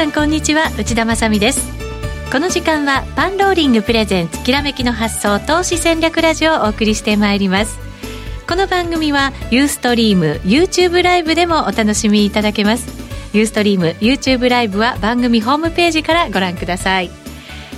[0.00, 0.70] さんこんにちは。
[0.78, 1.60] 内田まさです。
[2.32, 7.78] この時間はパンローリングプレゼンツきらめきの発想投資戦略ラジオをお送りしてまいります。
[8.48, 12.88] この番組はユーストリーム YouTube ライブでもお楽しみいただけます。
[13.34, 17.19] ユーストリーム YouTube ライブは番組ホームページからご覧ください。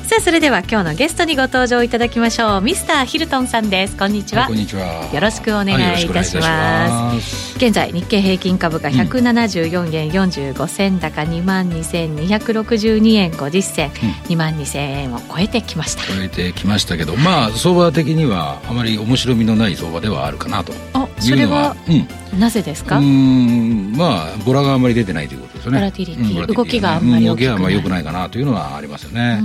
[0.07, 2.61] さあそれでは今日のゲストにご登場いただきましょう。
[2.61, 3.97] ミスターヒルトンさんです。
[3.97, 5.09] こんにちは、こんにちは。
[5.13, 16.03] よろしくお願いいたします,、現在日経平均株価174円45銭高2万2262円50銭、うん、2万2000円を超えてきました。
[16.03, 20.73] 超えてきましたけどまあ相場的にはあまり面白みのない相場ではあるかなと
[21.19, 21.77] それは、
[22.33, 22.99] うん、なぜですか？
[22.99, 25.79] うんまあボラがあまり出てないということですよね。
[25.79, 29.41] ボラティリティ、うん、動きがあんまり動きがあんまり良くないかなというのはありますよね。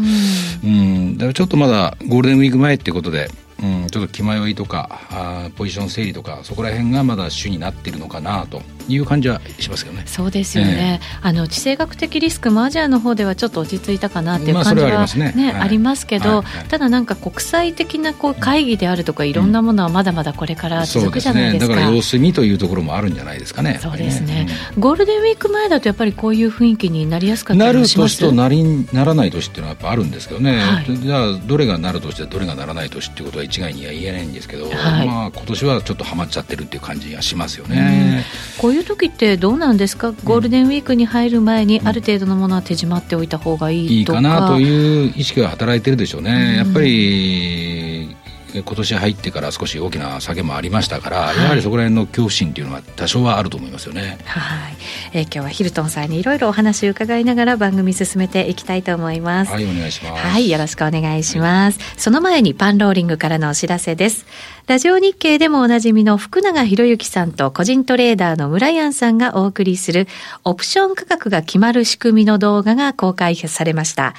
[0.63, 1.17] うん。
[1.17, 3.29] だからちょっとまだゴールデンウィーク前ってことで
[3.61, 10.03] うん、ちょっと気迷いとかあポジション整理とかそこら辺がまだ主になっているのかなという感じはしますけどね。
[10.05, 16.37] そうですよね、えー、あの地政学的リスクもアジアの方ではちょっと落ち着いたかなっていう感じは、まあ、ありますね、ねはい、ありますけど、はい。
[16.43, 23.79] はい、ただなんか国際的なこう会議であるとかいろんなものはまだまだこれから続くじゃないですか、うん、ね、だから様子見というところもあるんじゃないですかね。
[23.81, 28.21] そうですね、うん、ゴールデンウィーク前だとやっぱりこういう雰囲気になりやすかったりします？
[28.21, 38.23] なる年となりならない年っていうのはやっぱあるんですけどね、はい、じゃあどれがなる年でどれがならない年っていうことは一概には言えないんですけど、はい、まあ今年はちょっとはまっちゃってるっていう感じがしますよね、
[38.55, 40.11] うん、こういう時ってどうなんですか？
[40.11, 47.76] ゴールデンウィークに入る前にある程度のものは手締まっておいた方がいいいいかなという意識が働いてるでしょうね、やっぱり
[48.53, 54.19] 今年入ってから少し大きな下げもありましたから、はい、やはりそこら辺の恐怖心というのは多少はあると思いますよね。
[54.25, 54.73] はい、
[55.13, 59.51] えー、今日はヒルトンさんにいろいろお話を伺いながら番組進めていきたいと思います。
[59.51, 60.27] はい、お願いします。
[60.27, 61.79] はい、よろしくお願いします。
[61.79, 64.25] はい、その前にパンローリングからのお知らせです。
[64.67, 70.07] ラジオ日経でもおなじみの福永博之さんと個人トレーダーの村ンさんがお送りする
[70.43, 74.13] オプション価格が決まる仕組みの動画が公開されました。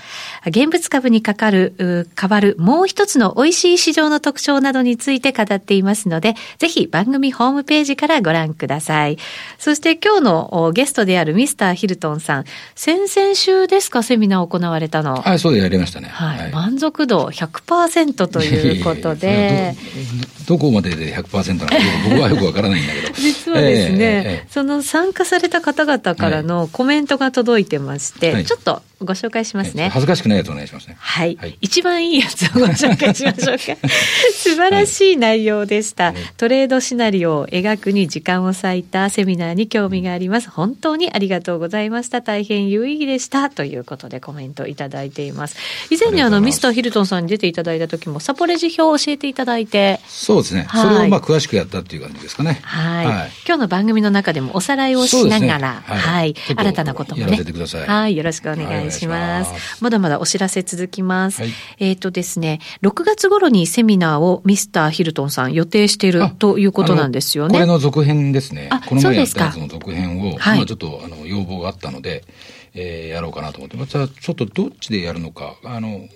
[0.47, 9.17] 現物株にかかる、変わるもう一つの美味しい市場の特徴などについて語っていますので、ぜひ番組ホームページからご覧ください。
[9.59, 12.45] そして今日のゲストであるミスターヒルトンさん、
[12.75, 15.23] 先々週ですか、セミナー行われたの。
[15.23, 16.09] はい、そうでやりましたね。
[16.09, 16.39] はい。
[16.39, 19.75] はい、満足度100%ということで、
[20.47, 21.77] どこまでで100%なのか
[22.11, 29.91] 僕はよくわからないんだけど 実はですね、えーえー、その参加された方々からのコメントが届いてまして、はい、ちょっとご紹介しますね。
[29.91, 30.97] 恥ずかしくないやつお願いしますね。
[30.99, 31.37] はい。
[31.37, 33.89] はい、一番いいやつをご紹介しましょうか。
[34.35, 40.51] 素晴らしい内容でした、はい、トレードシナリオを描くに時間を割いたセミナーに興味があります。
[40.51, 42.23] 本当にありがとうございました。
[42.23, 43.51] 大変有意義でした。
[43.51, 45.57] ということでコメントいただいています。
[45.91, 50.01] 以前にあのミスターヒルトンさんに出ていただいた時もサポレジ表を教えていただいて。
[50.09, 50.67] そうですね。
[50.69, 52.59] はい、それをまあ詳しくやったっていう感じですかね。
[52.63, 53.07] はい。
[53.07, 57.39] はい、今日の番組の中でもおさらいをしながら、ね、はい、新たなこともね。
[57.87, 58.17] はい。
[58.17, 58.88] よろしくお願いします。
[59.81, 61.43] まだまだお知らせ続きます。
[61.43, 67.55] はい、えっ、ー、とですね、6月頃にセミナーをミスターヒルトンさん予定しているということなんですよね。
[67.55, 68.71] これの続編ですね。
[68.87, 72.25] この前やったやつの続編を、はい、今ちょっとあの要望があったので、
[72.75, 76.09] えー、やろうかなと思って、またちょっとどっちでやるのか、あの、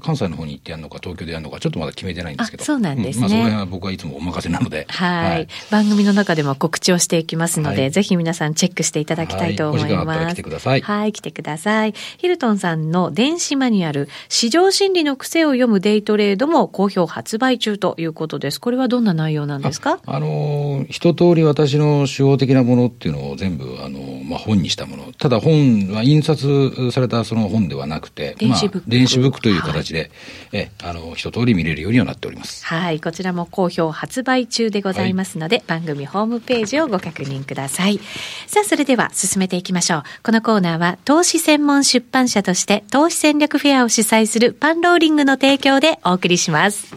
[0.00, 2.64] 関西の方に行ってやるのか、東京でやるのか、ちょっとまだ決めてないんですけど。
[2.64, 3.26] そうなんですね。
[3.26, 4.86] うん、まあ、その辺は僕はいつもお任せなので。
[4.88, 10.18] はいはい、番組の中でも告知をしていきますので、はい、ぜひ皆さんチェックしていただきたいと思います。
[10.18, 10.80] はい、来てください。
[10.80, 11.94] はい、来てください。
[12.18, 18.60] ヒルトンさんの電子マニュアル、市場心理の癖を読むデイトレードも好評発売中ということです。
[18.60, 20.00] これはどんな内容なんですか？
[20.06, 25.12] あの、一通り私の主要的なものっていうのを全部、あの、まあ、本にしたもの。
[25.18, 30.10] ただ本は印刷されたその本ではなくて、電子ブック、まあ、電子ブックという形で、はい、
[30.52, 32.64] え、あの、一通り見れるようにはなっております。
[32.66, 38.00] はい、こちらも好評発売中でございますので、はい、番組ホームページをご確認ください。
[38.46, 40.02] さあ、それでは進めていきましょう。
[40.22, 46.94] このコーナーは、投資専門出版社として、投資戦略フェアを主催するパンローリングの提供でお送りします。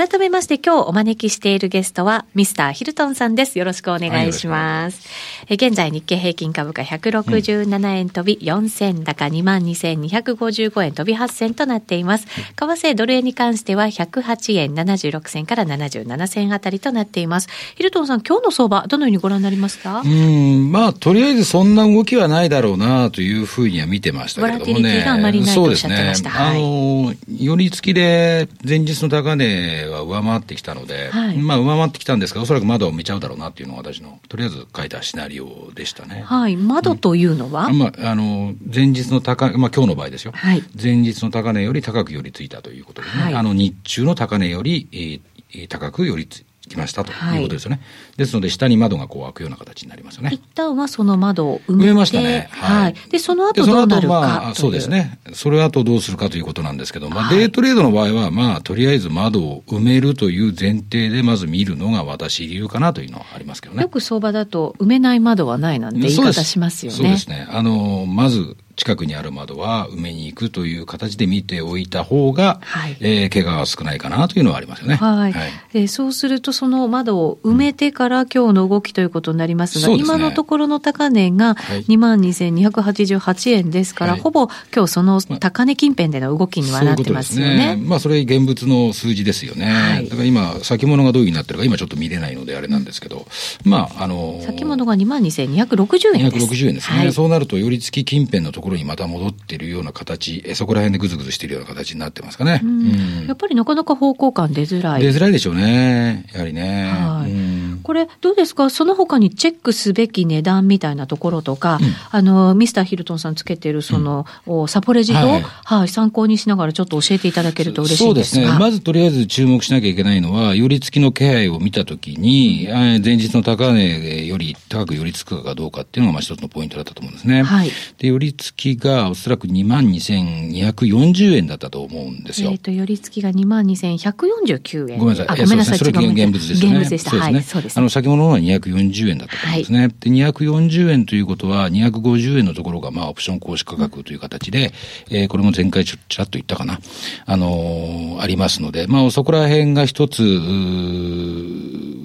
[0.00, 3.58] 改めまして今日お招きしているゲストはミスターヒルトンさんです。
[3.58, 5.06] よろしくお願いします。
[5.46, 12.26] はい、現在日経平均株価167円飛び4銭高22,255円飛び8銭となっています。
[12.26, 17.48] 為替ドル円に関しては108円76銭から77銭あたりとなっています。
[17.76, 20.00] ヒルトンさん、今日の相場どのようにご覧になりますか？
[20.02, 24.64] うん、まあとりあえずそんな動きはないだろうなというふうには見てましたけどもね。
[24.64, 26.30] ボラティリティがあまりないとおっしゃってました。
[26.30, 36.22] ね、はい、あの、寄り付きで前日の高値は上回ってきたので、はい、まあ上回ってきたんですが、おそらく窓を見ちゃうだろうなっていうのが私の、とりあえず書いたシナリオでしたね。
[36.26, 40.32] はい、窓というのは、うん、まあ、あの、前日の高、まあ今日の場合ですよ。
[40.34, 47.76] はい、前日の高値より高く寄りついたということでね、はい、あの日中の高値より、えー、高く寄りつきましたということですよね。
[47.76, 47.86] はい、
[48.20, 50.30] ですので、下に窓がこう開くような形になりますよね。
[50.30, 52.50] 一旦はその窓を埋め埋めましたね。
[52.52, 52.94] はい。
[53.10, 55.18] で、その後どうなるかまあ、そうですね。
[55.32, 63.82] それ後どうするかということなんですけど、まあ、デイトレードの場合は、まあ、とりあえず窓を埋めるという前提で、まず見るのが私流かなというのはありますけどね。
[63.82, 66.98] よく相場だと、埋めない窓はないなんて言い方しますよね。
[66.98, 67.48] そうですね。
[67.50, 74.94] あの、まず、近くにある窓は埋めに行くという形で見ておいた方が、はい、えー、怪我が少ないかなというのはありますよね。
[74.94, 75.32] はい。
[75.32, 87.56] はい、でそうすると、その窓を埋めてから今日の動きということになりますが、うんすね、今のところの高値が22,288円ですから、はい、ほぼ今日その高値近辺での動きにはなってますよね。
[87.56, 89.66] まあ、ねまあ、それ現物の数字ですよね。
[89.66, 93.26] はい、だから今、先物がどういうふうになってるか、今ちょっと見れないのであれなんですけど、
[93.64, 96.46] まあ、あのー、先物が22,260円です。
[96.46, 96.98] 260円ですね。
[96.98, 102.60] はい、そうなると、寄り付き近辺のところにまた戻ってってるような形、えそこら辺でぐずぐずしてるような形になってますかね。
[102.62, 105.02] うん、やっぱりなかなか方向感出づらい。
[105.02, 106.26] 出づらいでしょうね。
[106.32, 106.92] やはりね。
[106.92, 107.79] はい。
[107.82, 108.70] これ、どうですか？
[108.70, 118.58] その他にチェックすべき値段みたいなところとか、うん、あの、ミスターヒルトンさんつけてる、その、うん、サポレジと、はい、はい、参考にしながらちょっと教えていただけると嬉しいですそうですね。
[118.58, 127.42] まずとりあえず注目しなきゃいけないのは、寄り付きの気配を見たときに、前日の高値より高く寄り付くかどうかっていうのが、まあ一つのポイントだったと思うんですね。
[127.42, 127.70] はい。
[127.98, 132.50] で、寄り付きがおそらく2万2240円だったと思うんですよ。
[132.50, 134.98] えっ、ー、と、寄り付きが2万2149円。
[134.98, 135.38] ごめんなさい。
[135.40, 135.78] ごめんなさい。
[135.78, 136.70] それ現物ですね。
[136.70, 137.16] 現物でした。
[137.16, 137.42] はい。
[137.42, 137.80] そうです、ね。
[137.80, 139.78] あの、先物のは240円だったと思うんですね。
[139.80, 144.72] はい、で、240円ということは、250円のところが、まあ、オプション行使価格という形で、
[145.10, 146.80] えー、これも前回ちょちらっと言ったかな。
[147.26, 150.22] あのー、ありますので、まあ、そこら辺が一つ、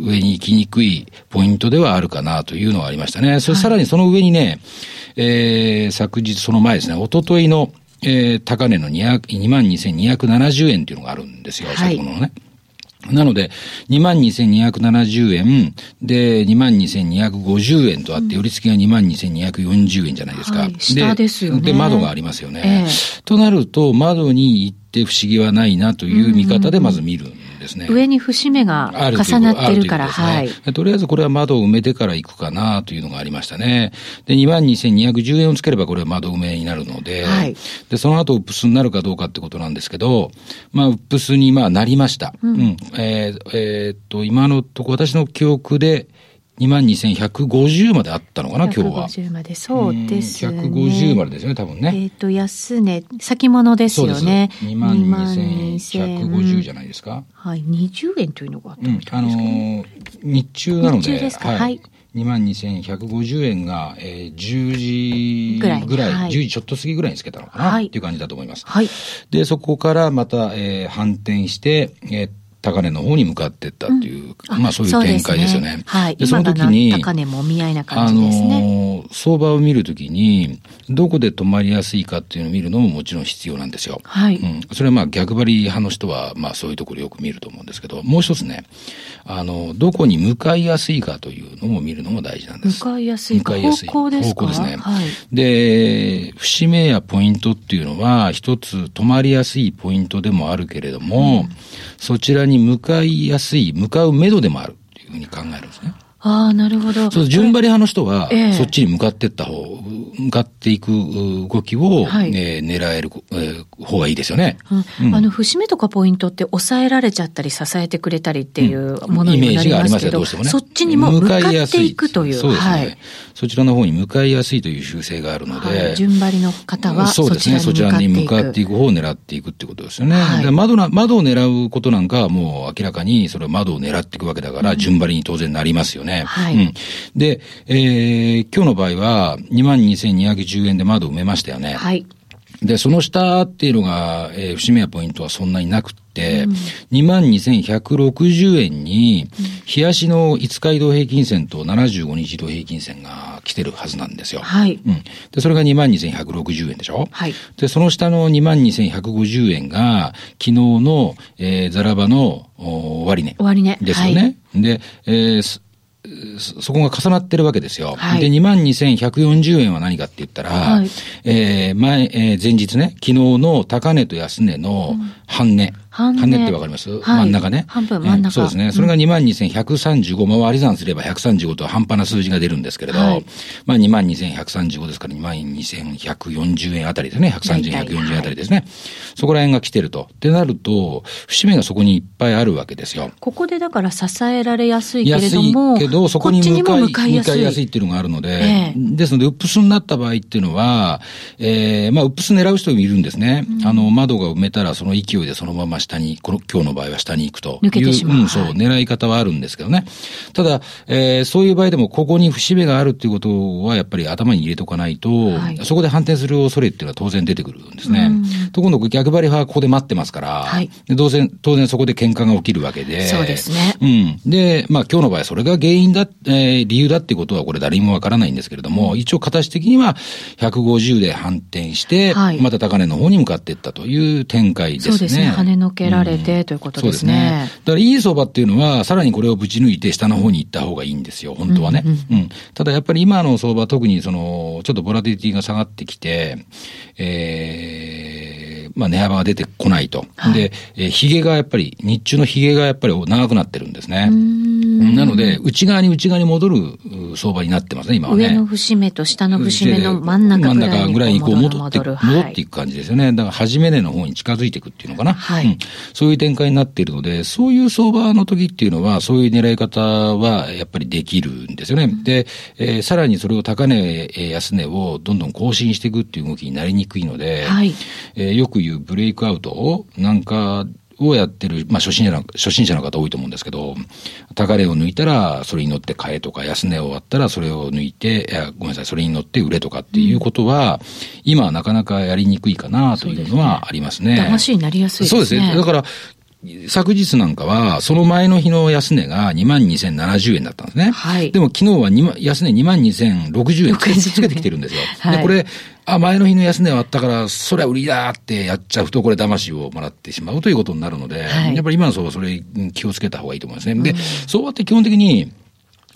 [0.05, 3.39] 上に行きにくいポイントではあるかなというのはありましたね。
[3.39, 4.59] それさらにその上にね、
[5.15, 7.71] えー、昨日、その前ですね、おとといの、
[8.01, 12.31] えー、高値の22,270円っていうのがあるんですよ、はい、先ほどのね。
[13.11, 13.51] なので、
[13.89, 20.59] 22,270円で22,250円とあって、寄り付きが22,240円じゃないですか。
[20.59, 21.61] はい、下ですよね。
[21.61, 22.85] で、窓がありますよね。
[22.85, 27.25] えー、となると、窓に行って不思議はないなという見方でまず見る。
[27.65, 27.87] ですね。
[27.89, 30.49] 上に節目が重なってるから、はい。
[30.73, 33.91] とりあえずこれは窓を埋めてから行くかなというのがありましたね。
[34.25, 37.55] で、22,210円をつければこれは窓埋めになるので、はい、
[37.89, 40.31] で、その後ウップスになるかどうかってことなんですけど、
[40.71, 42.33] まあ、ウップスにまあなりました。
[42.41, 42.55] うん。
[42.55, 46.07] うん、えー、えー、っと、今のとこ私の記憶で、
[46.59, 49.07] 22,150まであったのかな、今日は。
[49.07, 50.61] 150まで、そうですね。
[50.61, 51.91] 150までですよね、多分ね。
[51.93, 54.49] えっ、ー、と、安値、先物ですよね。
[54.61, 57.25] 22,150じゃないですか。
[57.33, 59.85] はい、20円というのがあったみたいですけど、うん、あのー、
[60.23, 60.97] 日中なので。
[60.99, 61.81] 日中ですか、はい、はい
[62.15, 68.65] 22,150円が、えー、10時ぐらい、ぐらいはい、10時ちょっと過ぎぐらいにつけたのかな、はい、っていう感じだと思います。
[68.65, 68.87] はい。
[69.31, 72.29] で、そこからまた、えー、反転して、えー、
[72.65, 75.77] 高値の方に向かっていったっていう、うん、まあそういう展開ですよね。
[75.77, 76.15] ねはい。
[76.15, 78.57] で、その時に、高値も見合いな感じですね。
[78.57, 80.59] あの、相場を見るときに、
[80.89, 84.01] どこで止まりやすいかっていうのを見るのももちろん必要なんですよ。
[84.03, 84.37] はい。
[84.37, 84.61] うん。
[84.73, 88.65] それはまあ逆張り派の人は、まあそういうところよく見ると思うんですけど、もう一つね、
[89.25, 92.79] あの、どこに向かいやすいかというのも見るのも大事なんです。
[92.79, 93.87] 向かいやすい向かいやすい。
[93.89, 94.41] 方向ですか？
[94.41, 94.77] 方向ですね。
[94.77, 95.05] はい。
[95.31, 101.55] で、節目やポイントっていうのは、一つ止まりやすいポイントでもあるけれども、うん、
[101.97, 105.93] そちらに向かいやすい、向かう目処でもあるっていうふうに考えるんですね。
[106.27, 107.11] ああ、なるほど。
[107.11, 109.63] そう、順張り派の人は、そっちに向かっていった方、
[110.17, 114.57] 向かっていく動きを、はい、えー、狙える、えー、方がいいですよね。
[114.99, 120.49] うん、あの、節目とかポイントって抑えられちゃったり支えてくれたりっていうものになりますけど、うん、イメージがありますよ、どうしてもね。
[120.49, 122.33] そっちにも向かっていくという。
[122.33, 122.69] そうですね。
[122.71, 122.97] はい、
[123.35, 127.59] そちらの方に向かいやすいという習性があるので、はい、順張りの方はそうですね。
[127.59, 130.15] そちらに向かっていく方を狙っていくってことですよね。
[130.15, 136.14] はい、窓な窓を狙うことなんかはもう明らかにそれは窓を狙っていくわけだから、順張りに当然なりますよね。
[136.23, 136.55] はい。
[136.55, 136.73] うん
[137.15, 141.73] で、えー、今日の場合は22,210円で窓埋めましたよね。
[141.73, 142.05] はい。
[142.61, 146.51] で、その下っていうのが、えー、節目やポイントはそんなになくて、うん、
[146.91, 149.29] 22,160円に、
[149.75, 154.41] 冷やしの5日移動平均線と75日移動平均線が来てるはずなんですよ。
[154.41, 154.79] はい。
[154.85, 155.03] うん。
[155.31, 157.33] で、それが22,160円でしょはい。
[157.57, 163.35] で、その下の22,150円が、昨日の、えー、ザラバの終値。
[163.37, 163.77] 終値。
[163.81, 164.37] ですよね。
[164.53, 165.61] はい、で、えー、
[166.39, 167.95] そこが重なってるわけですよ。
[167.97, 170.89] はい、で、22,140円は何かって言ったら、はい、
[171.23, 174.95] えー、前、えー、前日ね、昨日の高値と安値の。
[174.99, 175.73] うん半値
[176.43, 177.65] ってわかります、はい、真ん中ね。
[177.67, 178.31] 半分真ん中。
[178.31, 178.71] そうですね。
[178.71, 183.25] それが22,135、まあ割り算すれば135と半端な数字が出るんですけれど、はい、
[183.65, 187.33] まあ22,135ですから22,140円あたりですね。
[187.37, 188.65] 130、140円あたりですね。
[189.15, 190.09] そこら辺が来てると。
[190.13, 193.11] ってなると、節目がそこにいっぱいあるわけですよ。
[193.19, 195.73] ここでだから支えられやすいけれども。
[195.73, 201.01] 安いけど、そこに向かい、向かいやすいっていうのがあるので、えー、ですので、ウップスになった場合っていうのは、
[201.39, 203.45] えー、まあ、ウップス狙う人もいるんですね。
[203.49, 209.85] うん、あの、窓が埋めたらその勢いでそのまま下に、この今日の場合は下に行くという、うん、そう、狙い方はあるんですけどね。
[210.33, 218.11] ただ、えー、そういう場合でも、ここに節目があるっていうことは、やっぱり頭に入れとかないと、はい、そこで反転する恐れっていうのは当然出てくるんですね。
[218.51, 223.07] と、今度逆張り派はここで待ってますから、はい、当然、当然そこで喧嘩が起きるわけで。
[223.07, 223.75] そうですね。
[223.81, 224.19] うん。
[224.25, 229.95] で、まあ今日の場合それが原因だ、えー、理由だっていうことはこれ誰にもわからないんですけれども、一応形的には
[230.37, 235.31] 150で反転して、はい、また高値の方に向かっていったという展開ですですね。
[235.31, 237.13] 跳ねのけられて、うん、ということですね。
[237.13, 237.61] そうですね。
[237.65, 241.83] だからいい相場っていうのは、さらにこれをぶち抜いて下の方に行った方がいいんですよ、本当はね。
[241.85, 246.45] うん、うんうん、ただやっぱり今の相場、特にその、ちょっとボラティリティが下がってきて、
[246.97, 248.24] えー、
[248.75, 250.05] まあ値幅が出てこないと。
[250.15, 254.09] はい、で、えー、髭がやっぱり、日中の髭がやっぱり長くなってるんですね。
[254.95, 256.57] なので、内側に内側に戻る
[257.15, 258.27] 相場になってますね、今はね。
[258.27, 263.11] 上の節目と下の節目の真ん中ぐらいに真ん中ぐらいにこう戻って、戻っていく感じですよね。
[263.13, 265.13] だから、初め値の方に近づいていくっていうのかな。
[265.13, 265.57] はい、うん。
[265.93, 271.85] そういう展開になっているので、そういう相場の時っていうのは、そういう狙い方はやっぱりできるんですよね。
[271.85, 272.27] うん、で、
[272.57, 277.73] えー、さらにそれを高値、安値をどんどん更新していくっていう動きになりにくいので、はい、
[278.15, 280.65] えー、よく言うブレイクアウトをなんか
[280.99, 283.75] をやってる、まあ初心者の、初心者の方多いと思うんですけど、
[284.33, 290.87] 高値を抜いたらそれに乗って買えとか、安値を割ったらそれを抜いて、いやごめんなさい、それに乗って売れとかっていうことは、うん、
[291.23, 294.27] 今はなかなかやりにくいかなというのはありますね。
[294.29, 295.09] 騙しになりやすいね。
[295.09, 295.53] そうですね。
[295.55, 295.83] だから、
[296.67, 300.91] 昨日なんかは、その前の日の安値が22,070円だったんですね。
[300.91, 301.31] はい。
[301.31, 304.81] でも昨日は2安値22,060円つけてきてるんですよ。
[304.99, 305.45] はい、で、これ、
[305.85, 313.93] あ、前の日の安値はあったから、それは売りだってやっちゃうと、これ騙しをもらってしまうということになるので、はい、やっぱり今の相場それ気をつけた方がいいと思いますね。
[313.93, 313.95] で、
[314.27, 315.31] 相場って基本的に、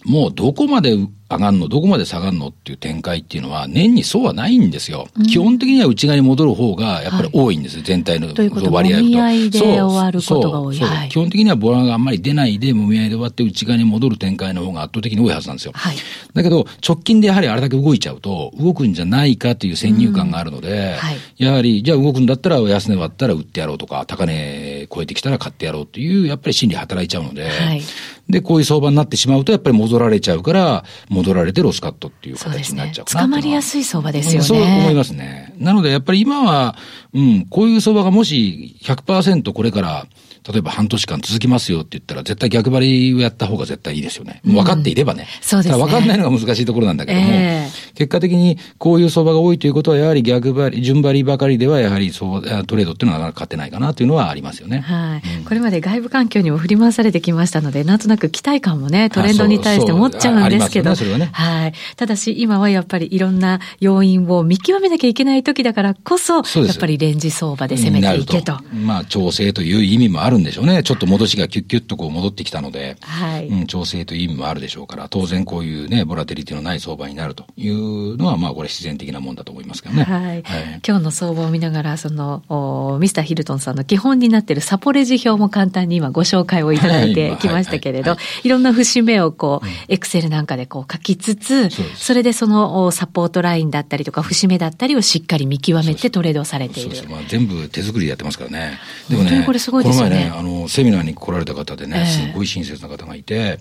[0.06, 0.96] もうどこまで
[1.30, 5.08] 上がるの、どこまで下がるのっていう展開っていうのは、年にそうはないんですよ。
[5.16, 8.28] うん、基本的には内側に戻る方がやっぱり多いんです、はい、全体の
[8.72, 9.04] 割合と。
[9.04, 10.76] もみで終わることが多い。
[10.76, 15.72] そう基本的にはボラがあんまり出ないで、もみ合いで終わって内側に戻る展開の方が圧倒的に多いはずなんですよ。
[15.76, 15.96] はい、
[16.34, 27.82] だけど、直近でやはりあれだけ動いちゃうと、動くんじゃないかという先入観があるので、うんはい、やはり、じゃあ動くんだったら安値割ったら売ってやろうとか、高値超えてきたら買ってやろうという、やっぱり心理働いちゃうので、はい、
[28.30, 30.84] で、こういう相場になってしまうと、やっぱり戻られちゃうから、
[31.20, 34.48] 戻られてロスカットトっていう形になっちゃうかな、ね、捕まりやすい相場ですよね。
[34.48, 35.54] そう思いますね。
[35.58, 36.76] なので、やっぱり今は、
[37.14, 40.08] うん、こういう相場がもし100%これから、
[40.48, 44.42] 例えば半年間続きますよって言ったら、絶対逆張りをやった方が絶対いいですよね。
[44.46, 45.28] 分かっていればね。
[45.42, 45.82] そうですね。
[45.82, 54.80] 分かんないのが難しいところなんだけども、えー、結果的にこういう相場が多いということは、やはり逆張り、順張りばかりでは、やはりそうトレードっていうのはなかなか勝てないかなというのはありますよね。
[54.80, 61.74] はい、うん、これまで外部環境にも振り回されてきましたので、なんとなく期待感もね、トレンドに対して持っちゃうんですけど、ねね、はい。
[61.96, 68.60] ただし、今はやっぱりいろんな要因を見極めなきゃいけない時だからこそ、そやっぱりレンジ相場で攻めていけと。
[68.74, 70.84] まあ、調整という意味もあるんでしょうね。
[70.84, 80.04] ちょっと戻しがキュッキュッとこう戻ってきたので、はいうん、調整という意味もあるでしょうから、当然こういうね、ボラテリティのない相場になるというのは、まあこれ自然的なもんだと思いますけどね。
[80.04, 80.22] はい。
[80.22, 80.44] はい、
[80.88, 96.96] 今日の相場を見ながら、その、おミスターヒルトンさんの基本になっているサポレジ表も簡単に今ご紹介をいただいてきましたけれど、いろんな節目をこう、エクセルなんかでこう書きつつ、それでそのサポートラインだったりとか、節目だったりをしっかり見極めてトレードされている。
[96.96, 98.80] そうまあ、全部手作りでやってますからね。
[99.10, 100.19] でもね、これすごいですよね。
[100.20, 103.60] ね、あの、セミナーに来られた方でね、すごい親切な方がいて、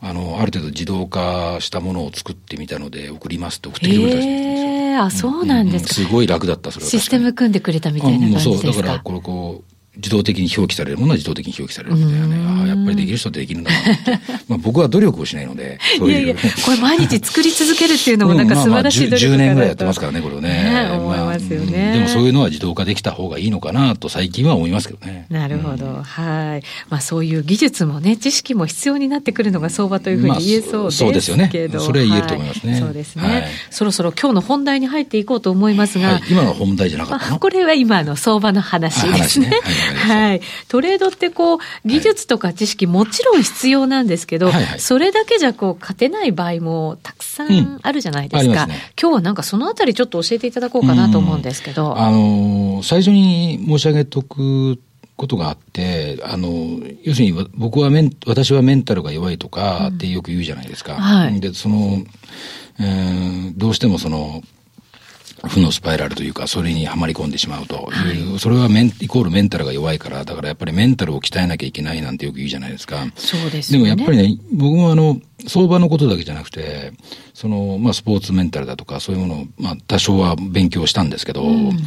[0.00, 4.62] あの、ある程度自動化したものを作ってみたので送りますって送ってきてくれたりするんです
[4.96, 5.04] よ。
[5.04, 6.90] あ、そうなんですか、すごい楽だった、それは。
[6.90, 8.56] システム組んでくれたみたいな感じですか。
[8.62, 12.36] そう、だから、これこう、自動的に表記されるものは自動的に表記されるんだよね。
[12.46, 14.10] ああ、やっぱりできる人ってできるんだなって。
[14.48, 16.14] まあ僕は努力をしないので、そういう。
[16.14, 20.48] いやいや、これ毎日作り続けるっていうのもなんか素晴らしい努力だ、うん、まあ、まあ 10, 10, 年ぐらいやってますからね、これをね。
[20.48, 25.26] ね思いますよね、まあ、でもそういうのは自動化できた方がいいのかなと最近は思いますけどね。
[25.30, 25.86] なるほど。
[25.86, 26.62] うん、はい。
[26.88, 30.80] まあそういう技術もね、知識も必要になってくるのが相場というふうに言えそうですけど。
[30.80, 31.50] まあ、そうですよね。
[31.80, 32.72] それは言えると思いますね。
[32.72, 36.08] はい、そうですね、はい、そろそろ今日の本題に入っていこうと思いますが。
[36.08, 37.38] はい、今の本題じゃなかったの？
[37.38, 39.50] これは今の相場の話ですね。
[39.94, 40.40] はい。
[40.68, 48.50] トレードってこう、技術とか知識もちろん必要なんですけど、はいはい、それだけじゃこう、勝てない場合もたくさんあるじゃないですか。
[48.50, 51.98] うん、すね、今日はなんかそのあたりちょっと教えていただこうかなと思うんですけど。
[51.98, 54.78] あのー、最初に申し上げとく
[55.18, 56.48] ことがあって、あの、
[57.02, 60.94] 要するに僕はメン、私はメンタルが弱いとかってよく言うじゃないですか。
[60.94, 62.04] うんはい、で、その、
[62.78, 64.42] えー、どうしてもその、
[65.46, 73.06] 負のスパイラルというか、それにはまり込んでしまうという、はい、それはメンイコールメンタルが弱いから、だからやっぱりメンタルを鍛えなきゃいけないなんてよく言うじゃないですか。
[73.16, 76.92] そうです、ね、でもやっぱりね、僕もあの、相場のことだけじゃなくて、
[77.34, 81.78] その、まあ、スポーツメンタルだとか、そういうものを、まあ、多少は勉強したんですけど、うん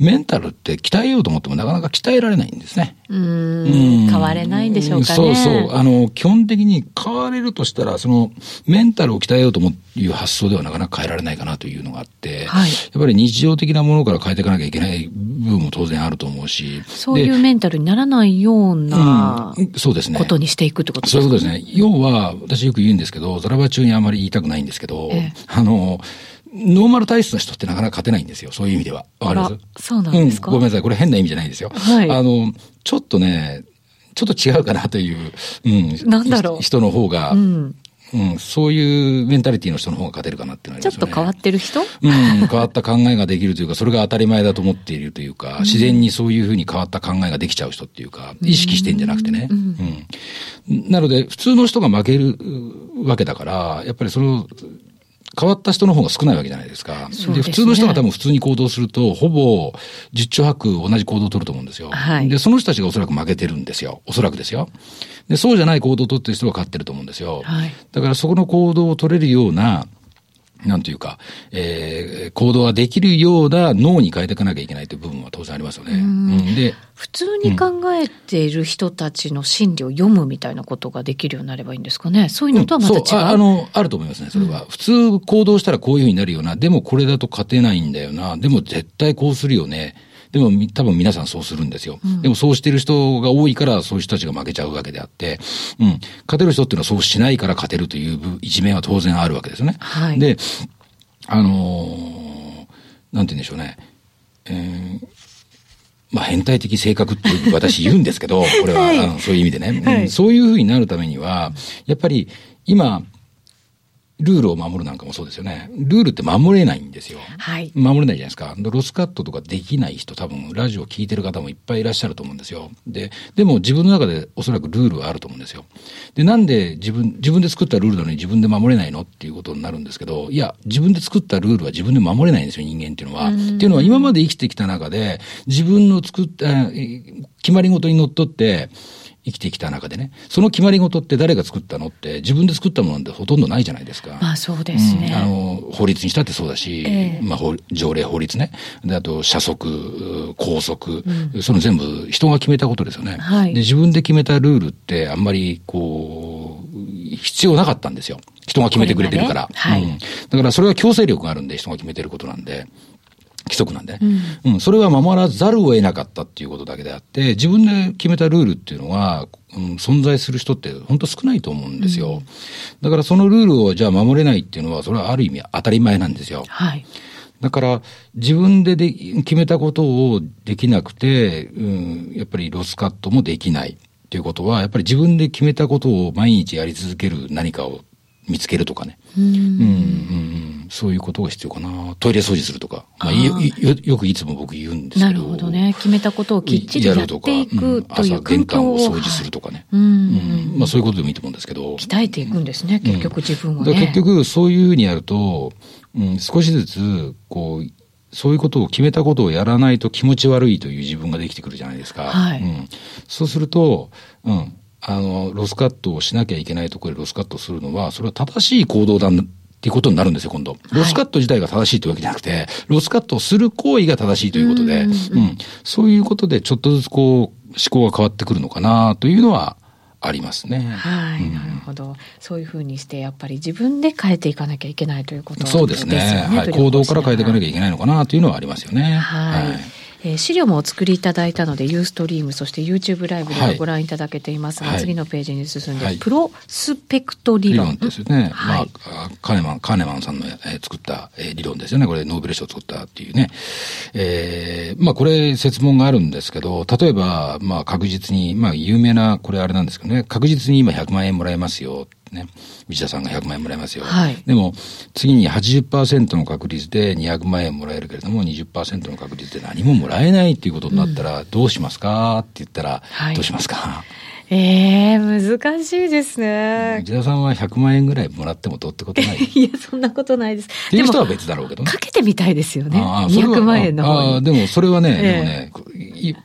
[0.00, 2.96] メンタルって鍛えようと思ってもなかなか鍛えられないんですね。
[3.10, 4.06] うん。
[4.08, 5.14] 変われないんでしょうかね。
[5.14, 5.72] そうそう。
[5.74, 8.32] あの、基本的に変われるとしたら、その、
[8.66, 9.60] メンタルを鍛えようと
[9.96, 16.82] いう発想ではなかなか変えられないかなというのがあって、はい、やっぱり日常的なものから変えていかなきゃいけない部分も当然あると思うし。
[16.86, 20.18] そういうメンタルにならないような、うん、そうですね。
[20.18, 21.22] ことにしていくってことですね。
[21.22, 21.72] そういうことですね。
[21.74, 26.00] 要は、私よく言うんですけど、ドラマ中にあまり言いたくないんですけど、ええ、あの、
[26.52, 28.50] ノーマル体質の人ってなかなか勝てないんですよ。
[28.50, 29.04] そういう意味では。
[29.20, 29.86] わかります？
[29.86, 30.82] そうなんですか、うん、ごめんなさい。
[30.82, 31.70] これ変な意味じゃないですよ。
[31.72, 32.10] はい。
[32.10, 32.52] あの、
[32.82, 33.64] ちょっとね、
[34.14, 35.32] ちょっと違うかなという、
[35.64, 36.10] うん。
[36.10, 36.62] なんだろう。
[36.62, 37.76] 人の方が、うん、
[38.12, 41.80] うん、そういうメンタリティの人の方が勝てるかなっていうのは、ね、ちょっと変わってる人？
[41.80, 49.46] うん、変わった考えができるというか、それが当たり前だと思っているというか、自然にそういうふうに変わった考えができちゃう人っていうか、意識してんじゃなくてね。
[49.48, 49.76] うん、
[50.68, 52.36] うん、なので、普通の人が負ける
[53.04, 54.48] わけだから、やっぱりその、
[55.38, 57.08] 変わった人の方が少ないわけじゃないですか。
[57.10, 59.72] で、ね、普通の人が多分普通に行動すると、ほぼ
[60.12, 61.90] 十兆八同じ行動を取ると思うんですよ。
[61.90, 64.02] はい、で、その人たちがおそらく負けてるんですよ。
[64.06, 64.68] おそらくですよ。
[65.28, 67.42] で、そうじゃない行動を取ってる人が勝ってると思うんですよ。
[67.44, 69.86] はい、だからそこの行動を取れるような、
[70.66, 71.18] なんというか、
[71.52, 75.92] えー、行動ができるような脳に変えていかなきゃいけないという部分は当然ありますよね。
[75.94, 82.28] うん、で、普通に考えている人たちの心理を読むみたいなことができるようになればいいんですかね？
[82.28, 83.02] そういうのとはまた違う。
[83.02, 83.24] う？
[83.24, 89.94] ん、ああの、あると思いますね、それは、うん、普通行動したらこういうふうになるような、でもこれだと勝てないんだよな、でも絶対こうするよね。
[90.32, 91.98] でも多分皆さんそうするんですよ。
[92.04, 95.40] うん、でもそうしてる人が多いからそういう人たちが負けちゃうわけであって、
[95.78, 95.86] うん。
[96.26, 99.76] 勝てる人っていうのはそうしないから勝てるという一面は当然あるわけですね。
[99.80, 100.36] はい、で、
[101.26, 102.66] あのー、
[103.12, 103.76] なんて言うんでしょうね。
[104.46, 105.20] えー
[106.12, 111.52] まあ、変態的性格って私言うんですけど、これは、 はい、そういう意味でね、はい、そういうふうになるためには、
[111.86, 112.28] やっぱり
[112.66, 113.02] 今、
[114.20, 115.70] ルールを守るなんかもそうですよね。
[115.76, 117.18] ルールって守れないんですよ。
[117.38, 117.72] はい。
[117.74, 118.54] 守れないじゃないですか。
[118.58, 122.70] ロスカットとかできない人多分ラジオ聞いてる方もいっぱいいらっしゃると思うんですよ。
[122.86, 125.64] で、でも自分の中でおそらくルールはあると思うんですよ。
[126.14, 133.28] で、なんで自分、自分で作ったルールなのに自分で守れないのっていうことになるんですけど、いや、自分で作ったルールは自分で守れないんですよ、人間っていうのは。
[133.28, 136.70] っていうのは今まで生きてきた中で、自分の作った、
[137.42, 138.68] 決まり事にのっとって、
[139.24, 144.18] 生きてきた中でね、その決まり事って誰が作ったのって自分で作ったものなんてほとんどないじゃないですか。
[144.20, 145.08] まあそうですね。
[145.08, 147.38] うん、あの、法律にしたってそうだし、えー、まあ
[147.70, 148.52] 条例法律ね。
[148.84, 151.02] で、あと、社則、拘束、
[151.34, 153.18] うん、その全部人が決めたことですよね。
[153.18, 158.18] はい、で、自分で決めたルールってあんまりこう、必要なかったんですよ。
[158.46, 159.42] 人が決めてくれてるから。
[159.42, 159.98] ねはい、うん。
[159.98, 162.66] だからそれは強制力があるんで人が決めてることなんで。
[163.44, 163.98] 規則なんで、
[164.44, 169.26] うん、うん、それは守らざるを得なかったっていうことだけであって、自分で決めたルールっていうのは、
[169.56, 172.26] うん、存在する人って本当少ないと思うんですよ、うん、
[172.80, 176.44] だからそのルールをじゃあ守れないっていうのは、それはある意味当たり前なんですよ。
[176.48, 176.84] はい。
[177.40, 177.82] だから
[178.14, 187.80] 自分でで決めたことをできなくて、うん、やっぱりロスカットもできないっていうことは、やっぱり自分で決めたことを毎日やり続ける何かを
[188.30, 188.98] 見つけるとかね。
[189.18, 190.40] うんうんうん
[190.70, 191.96] そういうことが必要かな。
[191.98, 192.86] トイレ掃除するとか。
[193.00, 193.34] まあ、よ
[193.82, 195.06] よくいつも僕言うんですけど。
[195.06, 195.74] なるほどね。
[195.76, 198.22] 決めたことをきっちりやっていくという環境を。
[198.22, 199.66] 朝玄関を掃除するとかね。
[199.72, 201.74] うん、うん、まあそういうことでもいいと思うんですけど。
[201.74, 203.74] 鍛えていくんですね、結局自分はね。
[203.74, 205.52] 結局そういうふうにやると、
[205.96, 207.70] うん、少しずつ、こう、
[208.12, 212.04] そういうことを決めたことをやらないと気持ち悪いという自分ができてくるじゃないですか。
[212.04, 212.42] はい。
[212.42, 212.68] うん、
[213.08, 213.90] そうすると、
[214.24, 219.10] うん、あの、ロスカットをしなきゃいけないところでロスカットするのは、それは正しい行動だっ
[219.60, 220.56] ていうことになるんですよ、今度。
[220.72, 229.56] ロスカット自体が正しいというわけじゃなくて、はい、ロスカットをする行為が正しいということで、うん、うん、そういうことでちょっとずつこう、思考が変わってくるのかなというのは、
[230.02, 230.60] ありますね。
[230.60, 231.94] はい、うん、なるほど。
[232.20, 235.58] そういうふうにして、やっぱり自分で変えていかなきゃいけないということですね。
[235.58, 236.26] そうですね。
[236.26, 236.50] はい。
[236.50, 238.82] 行動から変えていかなきゃいけないのかなというのはありますよね。
[238.94, 239.60] はい、はい
[240.02, 247.72] えー、資料もお作りいただいたので、ユーストリーム、そして YouTube ライブでご覧いただけていますが、はい、次のページに進んで、はい、プロスペクト理論。
[247.74, 248.30] 理論ですね。
[248.32, 251.86] はい、まあ、カーネマン、カーネマンさんの、えー、作った、えー、理論ですよね。
[251.86, 253.28] これ、ノーベル賞を作ったっていうね。
[253.94, 261.86] えー、まあ、これ、説問があるんですけど、例えば、まあ、確実に、まあ、有名な、これあれなんですけどね、確実に今100万円もらえますよ。
[262.12, 262.26] ね。
[262.68, 263.84] 内田さんが100万円もらえますよ。
[263.84, 264.52] はい、でも、
[264.94, 272.18] 次に80%の確率で200万円もらえるけれども、20%の確率で何ももらえないっていうことになったら、どうしますか？
[272.20, 272.82] って言ったら、
[273.14, 273.84] どうしますか、
[274.32, 276.78] ええー、難しいですね。
[276.82, 279.18] 内田さんは100万円ぐらいもらってもどうってことない？
[279.34, 280.48] いや、そんなことないです。
[280.68, 281.70] っていう人は別だろうけどね。
[281.70, 282.78] かけてみたいですよね。
[282.80, 285.50] あ200万円のああ、でもそれはね、えー、でもね、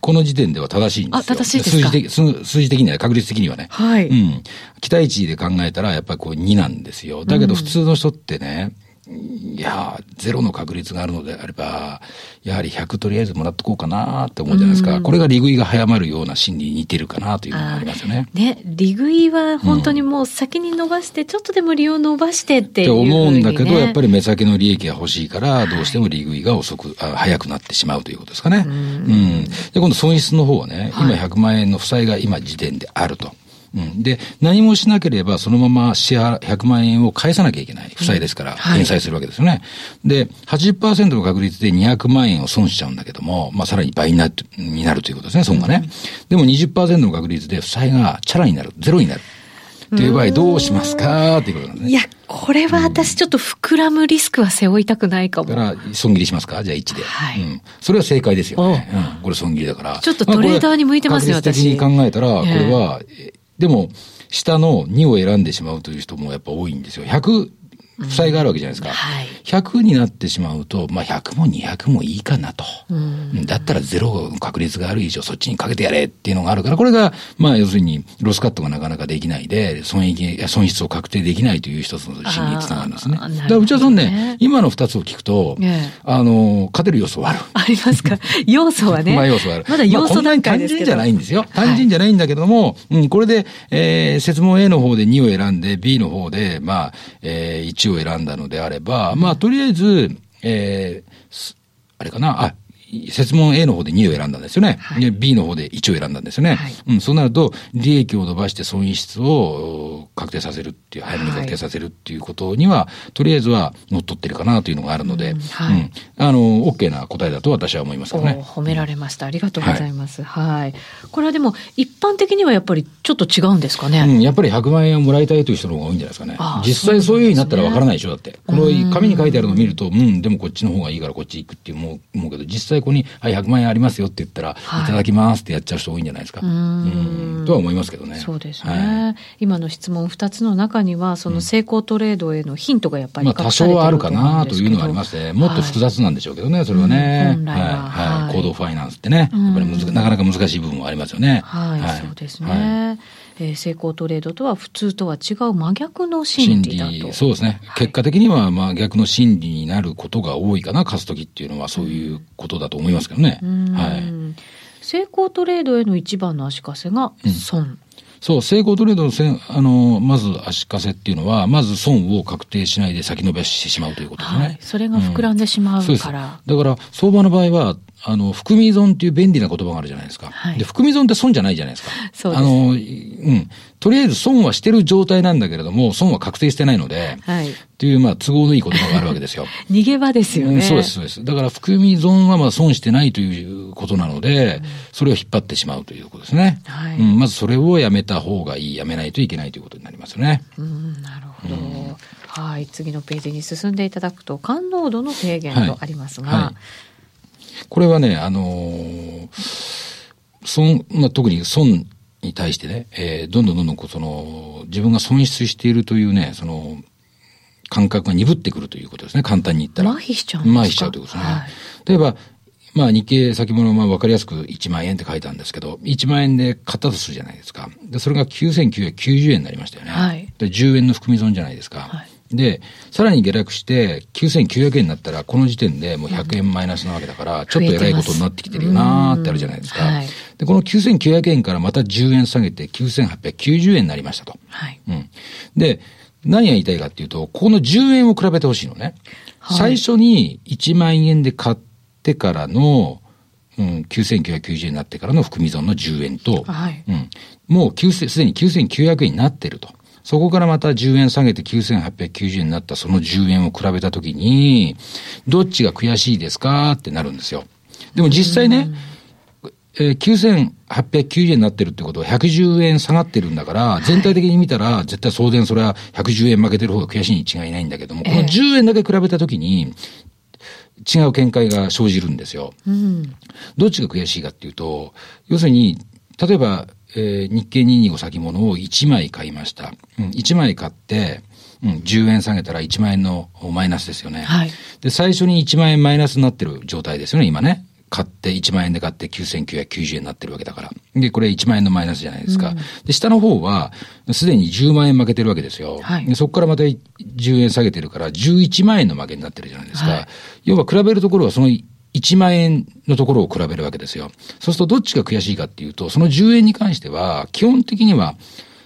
[0.01, 1.35] この時点では正しいんですよ。
[1.35, 1.89] あ、正しいですか？
[1.89, 3.67] 数字的数字的には、確率的にはね。
[3.69, 4.07] はい。
[4.07, 4.43] うん。
[4.81, 7.25] 期待値で考えたら、やっぱりこう2なんですよ。
[7.25, 12.01] だけど普通の人ってね、うんいや、ゼロの確率があるのであれば、
[12.43, 14.99] やはり100とりあえずもらっとこうかなって思うじゃないですか。
[15.01, 18.27] これが利食いが早まるような心理に似てるかなというのがありますよね。
[18.33, 28.63] ね、利食いは本当にもう先に伸ばして、うん、ちょっとでも利用伸ばしてっていう、ね、って思うんだけど、やっぱり目先の利益が欲しいから、どうしても利食いが遅く、あ早くなってしまうということですかね。
[28.65, 33.31] うんうんで、今度損失の方はね、今100万円の負債が今時点であると。
[33.75, 37.91] うん、で、何もしなければそのまま支払、100万円を返さなきゃいけない。
[37.95, 39.51] 負債ですから、返済するわけですよね。
[39.51, 39.61] はい、
[40.05, 45.81] で、80%の確率で200万円を損しちゃうんだけども、まあ、さらに倍になるになるということですね、損がね。
[45.83, 45.89] うん、
[46.29, 49.21] でも20%の確率で負債がチャラになる、ゼロになる。
[49.93, 51.37] っていう場合どうしますか？
[51.37, 51.91] っていうことなんですね。
[51.91, 55.49] いや、これは私ちょっと膨らむリスクは背負いたくないかも。
[55.49, 56.63] だから、損切りしますか？
[56.63, 57.03] じゃあ1で。
[57.03, 57.41] はい。
[57.41, 57.61] うん。
[57.79, 58.89] それは正解ですよね。
[58.91, 59.21] うん。
[59.21, 59.99] これ損切りだから。
[59.99, 61.63] ちょっとトレーダーに向いてますよ、私。
[61.63, 62.99] 的に考えたら、これは、
[63.57, 63.89] でも、
[64.29, 67.05] 下の2を選んでしまうという人もやっぱ多いんですよ。
[67.05, 67.51] 100
[67.97, 68.89] 負債があるわけじゃないですか。
[68.89, 72.65] はい、100になってしまうと、まあ100も200もいいかなと。
[73.45, 83.17] だったらゼロの確率がある以上そっちにかけてやれっていうのがあるから、これが、まあ要するにロスカットがなかなかできないで、損益、損失を確定できないという一つの心理につながるんですね。
[83.17, 87.39] ねだから内田さんね、今の二つを聞くと、ね、あの、勝てる要素はある。
[87.53, 88.17] ありますか？
[88.45, 89.15] 要素はね。
[89.15, 89.65] まあ要素はある。
[89.69, 90.85] まだ要素段階ですけど。
[90.85, 91.45] 単純じゃないんですよ。
[91.53, 101.55] 単純じゃないんだけども、はい、うん、これで、えー、説問 A の方で2を選んで、B の方で、まあ、えー、1を選んだのであれば、まあ、とりあえず、えー、
[101.97, 102.55] あれかな、あ、
[103.11, 104.77] 設問 A の方で2を選んだんですよね。
[104.79, 106.55] はい、B の方で1を選んだんですよね。
[106.55, 118.41] はい、うん、そうなると、利益を伸ばして損失を確定させるっていう、早めに確定させるっていうことには、はい、とりあえずは乗っ取ってるかなというのがあるので、うん、はい、うん、あの、OK な答えだと私は思いますけどね。
[118.41, 119.25] 褒められました。
[119.25, 120.23] ありがとうございます。
[120.23, 120.73] はい。
[121.11, 124.01] これはでも、一般的にはやっぱりちょっと違うんですかね？
[124.01, 126.37] うん、やっぱり100万円をもらいたいという人の方が多いんじゃないですかね。
[126.65, 128.39] 実際そういうようになったらわからないでしょ、だって。
[128.45, 136.41] この紙に書いてあるのを見ると、うん、でもこっちの方がいいからこっち行くって思う思うけど、実際ここに、はい、100万円ありますよって言ったら、はい、いただきますってやっちゃう人多いんじゃないですか。
[136.43, 137.43] うん。
[137.47, 138.17] とは思いますけどね。
[138.17, 138.71] そうですね。
[138.71, 145.33] はい、今の質問2つの中には、その成功トレードへのヒントがやっぱり、まあ多少はあるかなというのはありますね。
[145.33, 147.31] もっと複雑なんでしょうけどね、それはね。
[147.35, 147.89] 本来は。
[147.89, 148.35] はい。
[148.35, 151.41] 行動ファイナンスってね、やっぱりなかなか難しい部分もありますよね。
[151.43, 152.99] はい、そうですね。
[153.39, 157.13] えー、成功トレードとは普通とは違う真逆の心理だと。
[157.13, 157.59] そうですね。
[157.75, 163.39] 結果的には真逆の心理になることが多いかな、勝つ時っていうのはそういうことだと思いますけどね。
[163.73, 164.03] はい。
[164.81, 167.13] 成功トレードへの一番の足かせが
[167.49, 167.59] 損。
[167.61, 167.79] うん
[168.25, 174.39] そう、成功トレードのせあの、まず足かせっていうのは、まず損を確定しないで先延ばししてしまうということですね。
[174.39, 174.57] はい。
[174.61, 176.39] それが膨らんでしまうから。
[176.47, 180.29] うん、だから、相場の場合は、あの、含み損っていう便利な言葉があるじゃないですか。
[180.29, 181.91] はい、で、含み損って損じゃないじゃないですか。
[182.13, 182.39] そうです。
[182.39, 183.49] あの、うん。
[183.79, 187.49] とりあえず損はしてる状態なんだけれども、損は確定してないので、はい。
[187.49, 189.47] っていう、まあ、都合のいい言葉があるわけですよ。
[189.71, 190.61] 逃げ場ですよね、うん。
[190.61, 191.23] そうです、そうです。
[191.23, 196.61] だから、含み損はまあ損してないということなので、うん、それを引っ張ってしまうということですね。
[196.65, 196.97] はい。
[196.97, 200.43] うん、まずそれをやめた方がいい、やめないといけないということになりますよね。
[200.59, 201.97] うん、なるほど。
[202.27, 202.67] はい。
[202.67, 206.55] 次のページに進んでいただくと、感濃度の低減とありますが、はいはい
[207.69, 209.27] これはね、あのー、
[210.43, 211.87] 損、まあ、特に損
[212.21, 216.77] に対してね、えー、どんどんどんどんこうその、自分が損失しているというね、その、
[217.69, 219.91] 感覚が鈍ってくるということですね、簡単に言ったら。
[219.91, 220.61] 麻痺しちゃうんですか？
[220.61, 221.33] 麻痺しちゃうということですね。
[221.33, 221.49] はい、
[221.87, 222.15] 例えば、
[222.75, 227.69] まあ日経先物まあ分かりやすく1万円って書いたんですけど、1万円で買ったとするじゃないですか。
[227.83, 229.91] で、それが9990円になりましたよね。
[229.91, 231.79] はい、で、10円の含み損じゃないですか。
[231.79, 232.61] はいで、
[232.91, 239.83] さらに下落して9900円になったら、この時点でもう100円マイナスなわけだから、ちょっと偉いことになってきてるよなーってあるじゃないですか。
[239.83, 240.07] はい、
[240.37, 244.37] で、この9900円からまた10円下げて9890円になりましたと。
[244.49, 244.81] はい。
[244.87, 245.09] うん。
[245.55, 245.79] で、
[246.25, 248.95] 何が言いたいかっていうと、ここの10円を比べてほしいのね。
[249.39, 251.57] はい、最初に1万円で買っ
[252.01, 253.01] てからの、
[253.59, 257.09] うん、9990円になってからの含み損の10円と、はい、うん、
[257.47, 259.69] もうすでに9900円になってると。
[260.05, 264.77] そこからまた10円下げて9890円になったその10円を比べたときに、
[265.27, 267.43] どっちが悔しいですかってなるんですよ。
[267.95, 268.69] でも実際ね、
[269.79, 279.73] えー、9890円になってるってことは110円下がってるんだから、全体的に見たら、絶対当然それは110円負けてる方が悔しいに違いないんだけども、この10円だけ比べたときに、
[280.87, 282.53] 違う見解が生じるんですよ。
[282.67, 283.15] うん、
[283.57, 284.93] どっちが悔しいかっていうと、
[285.29, 285.79] 要するに、
[286.21, 289.73] 例えば、えー、日経225先物を1枚買いました。
[289.99, 291.21] うん、1枚買って、
[291.63, 294.21] うん、10円下げたら1万円のマイナスですよね。
[294.21, 294.51] はい。
[294.81, 297.65] で、最初に1万円マイナスになってる状態ですよね、今ね。
[297.89, 300.71] 買って、1万円で買って9990円になってるわけだから。
[300.95, 302.49] で、これ1万円のマイナスじゃないですか。
[302.49, 303.71] うん、で、下の方は、
[304.11, 305.79] すでに10万円負けてるわけですよ。
[305.81, 306.77] はい、でそこからまた10
[307.39, 309.89] 円下げてるから、11万円の負けになってるじゃないですか。
[309.89, 310.07] はい、
[310.43, 311.49] 要は比べるところはその
[311.95, 314.11] 1万円のところを比べるわけですよ。
[314.39, 318.15] そうするとどっちが悔しいかっていうと、その10円に関しては、基本的には、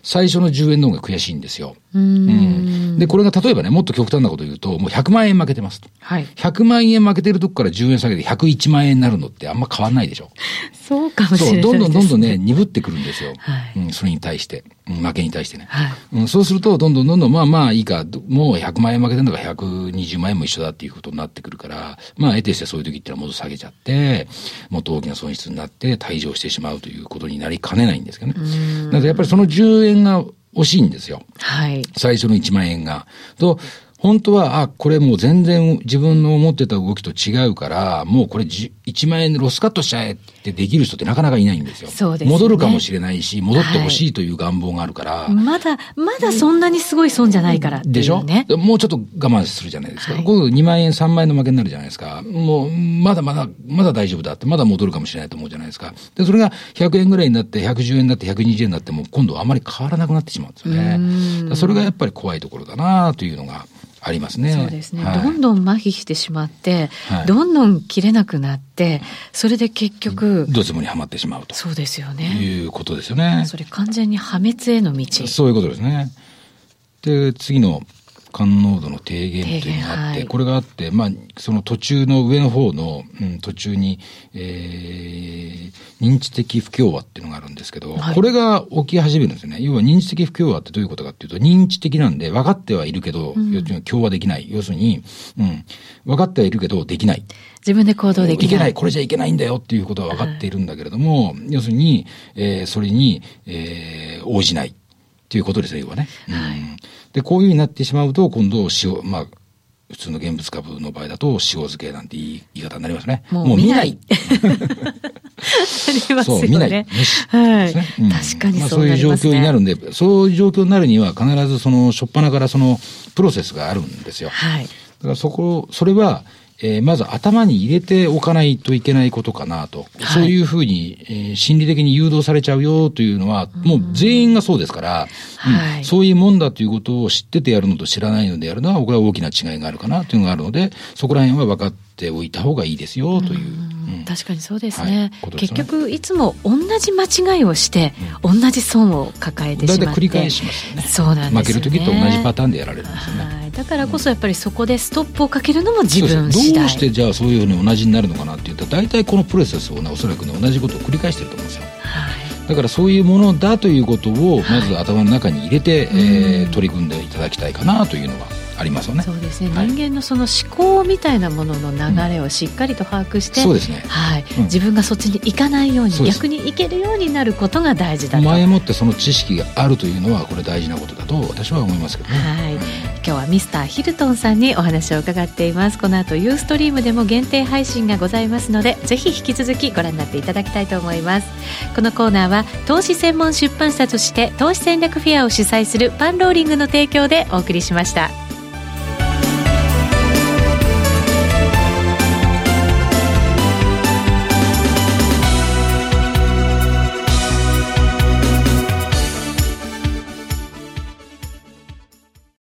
[0.02, 1.76] 最初の10円の方が悔しいんですよ。
[1.93, 5.89] うん、で、これが例えばね、もっと極端なこと言うと、もう100万円負けてますと。
[5.99, 6.25] はい。
[6.36, 10.30] 100万円負けてるとこから10円下げて101万円になるのってあんま変わんないでしょ。
[10.73, 13.34] そうかもしれない、ね、そう、どんどんどんどんね、鈍ってくるんですよ。
[13.38, 13.80] はい。
[13.80, 14.63] うん、それに対して。
[14.89, 15.67] 負けに対してね。
[15.69, 15.91] はい。
[16.13, 24.28] うん、そうすると、どんどんどんどん、まあまあいいか、もう100万円負けてるのが120万円も一緒だっていうことになってくるから、まあ得てしてそういう時ってのは戻下げちゃって、
[24.69, 28.39] もっと大きな損失になって退場してしまうということになりかねないんですけどね。
[28.86, 30.23] なのでやっぱりその10円が
[30.55, 31.23] 惜しいんですよ。
[31.38, 31.83] はい。
[31.97, 33.07] 最初の1万円が。
[33.38, 33.59] と、
[33.99, 41.89] 本当は、あ、これもう全然自分の思ってた動きと違うから、もうこれ1万円でロスカットしちゃえってできる人ってなかなかいないんですよ。
[41.89, 48.23] そうです、ね、戻るかもしれないし、戻ってほしいという願望があるから、はい、まだ、まだそんなにすごい損じゃないからでしょ？
[48.57, 50.13] もうちょっと我慢するじゃないですか。
[50.13, 52.21] はい、こ2万円、3万円の負けになるじゃないですか。
[52.21, 55.93] もう、まだまだ、まだ大丈夫だって、まだ戻るかもしれないと思うじゃないですか。
[56.15, 61.55] で、それが100円ぐらいになって、110円になって、120円になっても、今度はあまり変わらなくなってしまうんですよね。
[61.57, 63.65] それがやっぱり怖いところだなというのが、
[64.01, 64.53] ありますね。
[64.53, 65.03] そうですね。
[65.03, 69.01] はい、どんどん麻痺してしまって、はい、どんどん切れなくなって、
[69.33, 70.45] それで結局。
[70.49, 71.55] ドツボにはまってしまうと。
[71.55, 72.38] そうですよね。
[72.41, 73.43] いうことですよね。
[73.45, 75.27] それ完全に破滅への道。
[75.27, 76.12] そういうことですね。
[77.01, 77.81] で、次の
[78.32, 84.00] 感濃度の低減というのがあって、はい、これがあって、まあ、その途中の上の方の、うん、途中に、
[84.34, 89.58] えー、認知的不協和っていうのがあるんですけど、はい、これが起き始めるんですよね。
[89.62, 94.48] 要は認知的不協和ってどういうことかっていうと、認知的なんで分かってはいるけど、うん、要するに協和できない。
[94.50, 95.04] 要するに、
[95.38, 95.65] うん、
[96.06, 97.24] 分かってはいるけど、できない。
[97.62, 98.48] 自分で行動できない。
[98.48, 98.74] いけない。
[98.74, 104.74] これじゃいけないんだよっていうことは分かっているんだけれども、はい、要するに、えー、それに、えー、応じない。
[105.30, 106.08] っていうことですね、要はね。
[106.28, 106.68] はい、
[107.13, 109.26] で、こういうふうになってしまうと、今度、塩、まあ、
[109.91, 113.24] 普通の現物株の場合だと、塩漬けなんて言い言い方になりますね。
[113.32, 113.98] もう見ない。
[116.24, 116.86] そう、見ない。
[117.30, 117.74] はい。
[118.00, 122.80] うん、確かにそう、ね、まあ、そういう状況になるんで、そういう状況になるには、必ずその、しょっぱなからその、
[123.15, 124.30] プロセスがあるんですよ。
[124.30, 124.65] はい。
[124.65, 124.69] だ
[125.02, 126.24] からそこ、それは、
[126.62, 129.80] えー、まず頭に入れておかないといけないことかなと。
[129.80, 143.79] はい、そういうふうに、えー、心理的に誘導されちゃうよというのは、もう全員がそうですから、はい、うん、そういうもんだということを知っててやるのと知らないのでやるのは、僕は大きな違いがあるかなというのがあるので、そこら辺は分かっておいた方がいいですよという。
[144.06, 145.12] 確かにそうですね。
[145.21, 149.99] はい、結局いつも同じ間違いをして、うん、同じ損を抱えてしまって。
[149.99, 150.82] 繰り返しますよね。
[150.84, 156.63] そうなんです、ね、負ける時と同じパターンでやられるんですよね、はい、だからこそやっぱりそこでストップをかけるのも自分次第。
[156.63, 162.10] どうしてじゃあそういうふうに同じになるのかなっていうと大体このプロセスをねおそらくね同じことを繰り返してると思うんですよ、は
[162.45, 168.28] い、だからそういうものだということをまず頭の中に入れて、はい、えー、取り組んでいただきたいかなというのは
[168.60, 169.04] ありますよね。
[169.04, 173.84] そうですね、はい、人間のその思考みたいなものの流れをしっかりと把握して、うん、そうですね。
[173.88, 178.26] はい、うん、自分がそっちに行かないように逆に行けるようになることが大事だと。
[178.26, 182.17] 前もってその知識があるというのはこれ大事なことだと私は思いますけどね。
[182.17, 182.54] はい。
[182.56, 185.78] 今日はミスターヒルトンさんにお話を伺っています。
[185.78, 191.28] この後ユーストリームでも限定配信がございますので、ぜひ引き続きご覧になっていただきたいと思います。
[191.76, 198.29] このコーナーは投資専門出版社として投資戦略フェアを主催するパンローリングの提供でお送りしました。